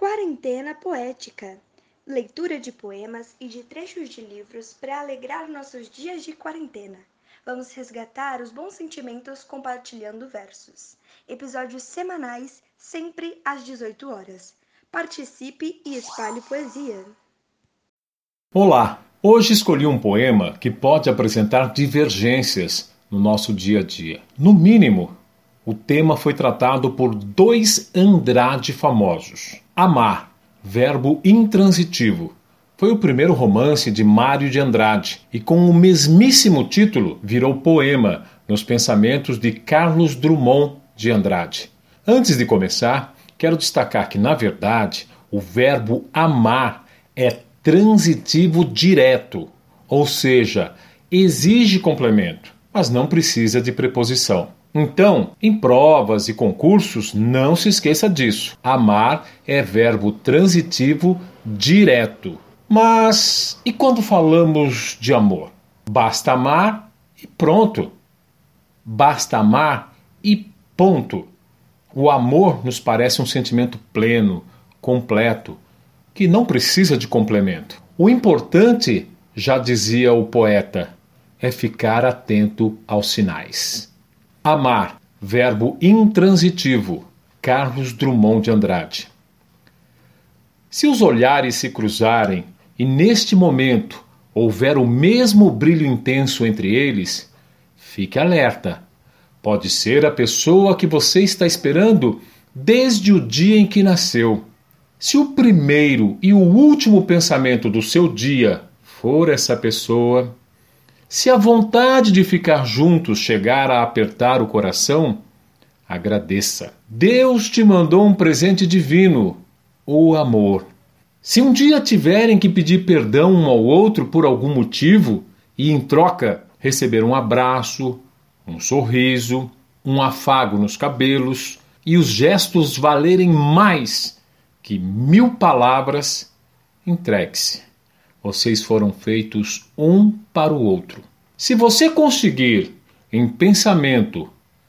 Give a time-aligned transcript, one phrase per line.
[0.00, 1.58] Quarentena Poética
[2.06, 6.96] leitura de poemas e de trechos de livros para alegrar nossos dias de quarentena.
[7.44, 10.96] Vamos resgatar os bons sentimentos compartilhando versos.
[11.28, 14.54] Episódios semanais, sempre às 18 horas.
[14.90, 17.04] Participe e espalhe poesia.
[18.54, 19.02] Olá!
[19.22, 24.22] Hoje escolhi um poema que pode apresentar divergências no nosso dia a dia.
[24.38, 25.14] No mínimo,
[25.64, 30.30] o tema foi tratado por dois Andrade famosos: Amar
[30.62, 32.34] verbo intransitivo.
[32.76, 38.26] Foi o primeiro romance de Mário de Andrade e, com o mesmíssimo título, virou poema
[38.46, 41.70] nos pensamentos de Carlos Drummond de Andrade.
[42.06, 46.84] Antes de começar, quero destacar que, na verdade, o verbo amar
[47.16, 49.48] é transitivo direto,
[49.88, 50.74] ou seja,
[51.10, 54.59] exige complemento, mas não precisa de preposição.
[54.74, 58.56] Então, em provas e concursos, não se esqueça disso.
[58.62, 62.38] Amar é verbo transitivo direto.
[62.68, 65.50] Mas e quando falamos de amor?
[65.90, 67.90] Basta amar e pronto.
[68.84, 70.46] Basta amar e
[70.76, 71.26] ponto.
[71.92, 74.44] O amor nos parece um sentimento pleno,
[74.80, 75.58] completo,
[76.14, 77.82] que não precisa de complemento.
[77.98, 80.90] O importante, já dizia o poeta,
[81.40, 83.89] é ficar atento aos sinais.
[84.42, 87.04] Amar, verbo intransitivo.
[87.42, 89.08] Carlos Drummond de Andrade.
[90.70, 92.46] Se os olhares se cruzarem
[92.78, 94.02] e neste momento
[94.32, 97.30] houver o mesmo brilho intenso entre eles,
[97.76, 98.82] fique alerta.
[99.42, 102.22] Pode ser a pessoa que você está esperando
[102.54, 104.44] desde o dia em que nasceu.
[104.98, 110.34] Se o primeiro e o último pensamento do seu dia for essa pessoa,
[111.12, 115.18] se a vontade de ficar juntos chegar a apertar o coração,
[115.88, 116.72] agradeça.
[116.88, 119.36] Deus te mandou um presente divino,
[119.84, 120.66] o amor.
[121.20, 125.24] Se um dia tiverem que pedir perdão um ao outro por algum motivo
[125.58, 127.98] e em troca receber um abraço,
[128.46, 129.50] um sorriso,
[129.84, 134.16] um afago nos cabelos e os gestos valerem mais
[134.62, 136.32] que mil palavras,
[136.86, 137.68] entregue-se.
[138.22, 141.09] Vocês foram feitos um para o outro.
[141.40, 142.74] Se você conseguir,
[143.10, 144.28] em pensamento,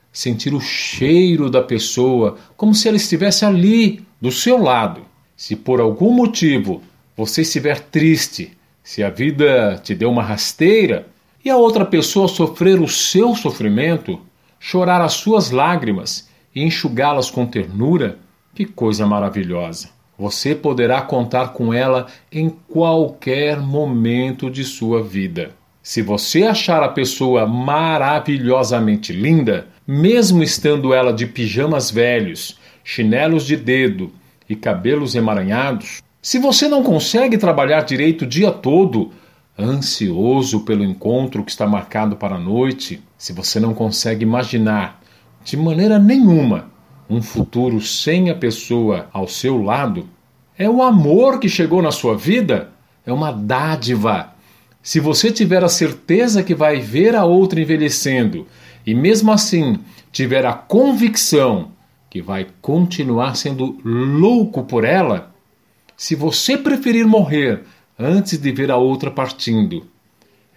[0.10, 5.02] sentir o cheiro da pessoa como se ela estivesse ali, do seu lado,
[5.36, 6.82] se por algum motivo
[7.18, 11.10] você estiver triste, se a vida te deu uma rasteira
[11.44, 14.18] e a outra pessoa sofrer o seu sofrimento,
[14.58, 18.18] chorar as suas lágrimas e enxugá-las com ternura,
[18.56, 19.90] que coisa maravilhosa!
[20.18, 25.60] Você poderá contar com ela em qualquer momento de sua vida.
[25.84, 33.56] Se você achar a pessoa maravilhosamente linda, mesmo estando ela de pijamas velhos, chinelos de
[33.56, 34.12] dedo
[34.48, 39.12] e cabelos emaranhados, se você não consegue trabalhar direito o dia todo,
[39.58, 45.02] ansioso pelo encontro que está marcado para a noite, se você não consegue imaginar
[45.44, 46.70] de maneira nenhuma
[47.10, 50.08] um futuro sem a pessoa ao seu lado,
[50.56, 52.70] é o amor que chegou na sua vida,
[53.04, 54.36] é uma dádiva.
[54.84, 58.48] Se você tiver a certeza que vai ver a outra envelhecendo
[58.86, 59.80] e mesmo assim
[60.12, 61.72] tiver a convicção
[62.10, 65.34] que vai continuar sendo louco por ela,
[65.96, 67.62] se você preferir morrer
[67.98, 69.86] antes de ver a outra partindo,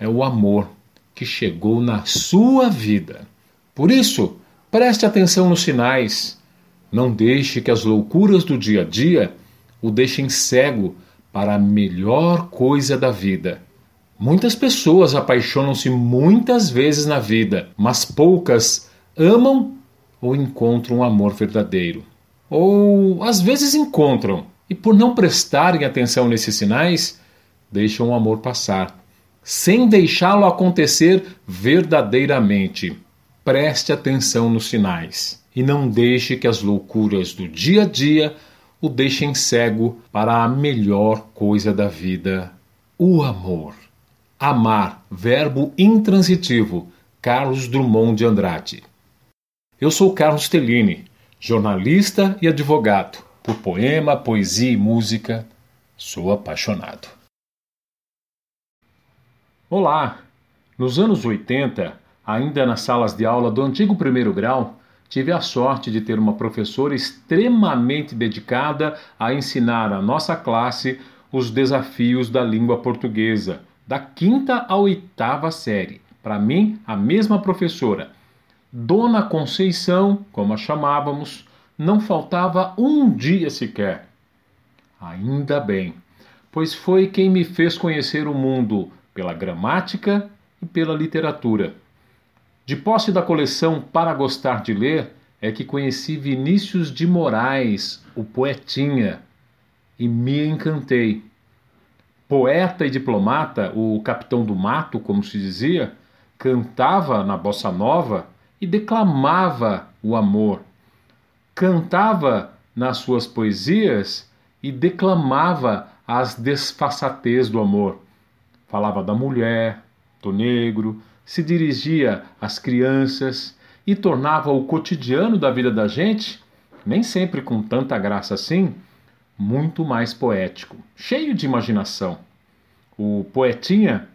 [0.01, 0.69] é o amor
[1.15, 3.29] que chegou na sua vida.
[3.75, 4.37] Por isso,
[4.71, 6.43] preste atenção nos sinais
[6.95, 9.35] não deixe que as loucuras do dia a dia
[9.83, 10.95] o deixem cego
[11.33, 13.61] para a melhor coisa da vida.
[14.19, 19.75] Muitas pessoas apaixonam-se muitas vezes na vida, mas poucas amam
[20.21, 22.05] ou encontram um amor verdadeiro.
[22.49, 27.21] Ou às vezes encontram e, por não prestarem atenção nesses sinais,
[27.71, 28.99] deixam o amor passar,
[29.43, 32.97] sem deixá-lo acontecer verdadeiramente.
[33.45, 38.35] Preste atenção nos sinais e não deixe que as loucuras do dia a dia
[38.81, 42.53] o deixem cego para a melhor coisa da vida,
[42.99, 43.75] o amor.
[44.39, 46.91] Amar, verbo intransitivo,
[47.23, 48.83] Carlos Drummond de Andrade.
[49.81, 51.05] Eu sou Carlos Tellini,
[51.39, 53.25] jornalista e advogado.
[53.45, 55.47] Por poema, poesia e música,
[55.97, 57.09] sou apaixonado.
[59.71, 60.19] Olá!
[60.77, 61.97] Nos anos 80,
[62.27, 66.33] ainda nas salas de aula do antigo primeiro grau, tive a sorte de ter uma
[66.33, 74.67] professora extremamente dedicada a ensinar à nossa classe os desafios da língua portuguesa, da quinta
[74.69, 76.01] à oitava série.
[76.23, 78.11] Para mim, a mesma professora.
[78.73, 81.47] Dona Conceição, como a chamávamos,
[81.77, 84.09] não faltava um dia sequer.
[85.01, 85.95] Ainda bem,
[86.51, 90.31] pois foi quem me fez conhecer o mundo pela gramática
[90.63, 91.75] e pela literatura.
[92.65, 98.25] De posse da coleção Para Gostar de Ler, é que conheci Vinícius de Moraes, o
[98.25, 99.21] poetinha,
[99.99, 101.23] e me encantei.
[102.29, 105.93] Poeta e diplomata, o capitão do mato, como se dizia,
[106.39, 108.27] cantava na bossa nova
[108.61, 110.63] e declamava o amor.
[111.55, 114.29] Cantava nas suas poesias
[114.63, 117.99] e declamava as desfaçatez do amor.
[118.67, 119.83] Falava da mulher,
[120.23, 123.57] do negro, se dirigia às crianças
[123.87, 126.43] e tornava o cotidiano da vida da gente,
[126.85, 128.75] nem sempre com tanta graça assim,
[129.39, 132.19] muito mais poético, cheio de imaginação.
[132.97, 134.09] O poetinha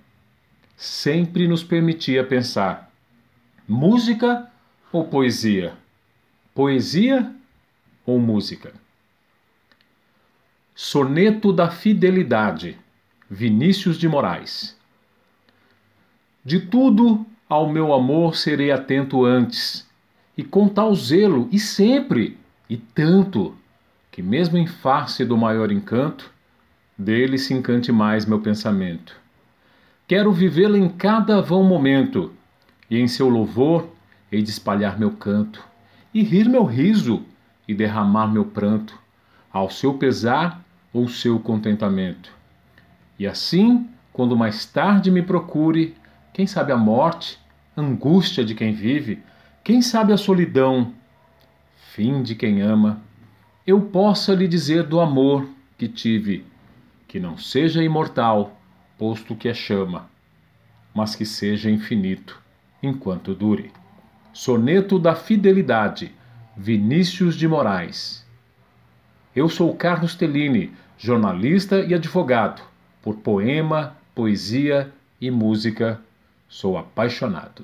[0.78, 2.92] sempre nos permitia pensar:
[3.68, 4.50] música
[4.92, 5.74] ou poesia?
[6.56, 7.34] Poesia
[8.06, 8.74] ou música?
[10.74, 12.78] Soneto da Fidelidade,
[13.30, 14.78] Vinícius de Moraes.
[16.44, 19.86] De tudo ao meu amor serei atento antes,
[20.38, 22.38] e com tal zelo, e sempre,
[22.70, 23.58] e tanto,
[24.20, 26.30] que mesmo em face do maior encanto,
[26.98, 29.16] dele se encante mais meu pensamento.
[30.06, 32.34] Quero vivê-lo em cada vão momento,
[32.92, 33.88] e em seu louvor
[34.30, 35.64] hei de espalhar meu canto,
[36.14, 37.24] e rir meu riso,
[37.66, 39.00] e derramar meu pranto,
[39.54, 40.62] ao seu pesar
[40.92, 42.30] ou seu contentamento.
[43.18, 45.96] E assim, quando mais tarde me procure,
[46.34, 47.40] quem sabe a morte,
[47.78, 49.24] angústia de quem vive,
[49.64, 50.92] quem sabe a solidão,
[51.94, 53.02] fim de quem ama,
[53.70, 56.44] eu possa lhe dizer do amor que tive,
[57.08, 58.60] que não seja imortal,
[58.98, 60.10] posto que é chama,
[60.92, 62.42] mas que seja infinito,
[62.82, 63.72] enquanto dure.
[64.34, 66.12] Soneto da Fidelidade,
[66.58, 68.26] Vinícius de Moraes.
[69.36, 72.64] Eu sou Carlos Tellini, jornalista e advogado.
[73.04, 74.92] Por poema, poesia
[75.22, 76.02] e música,
[76.48, 77.64] sou apaixonado.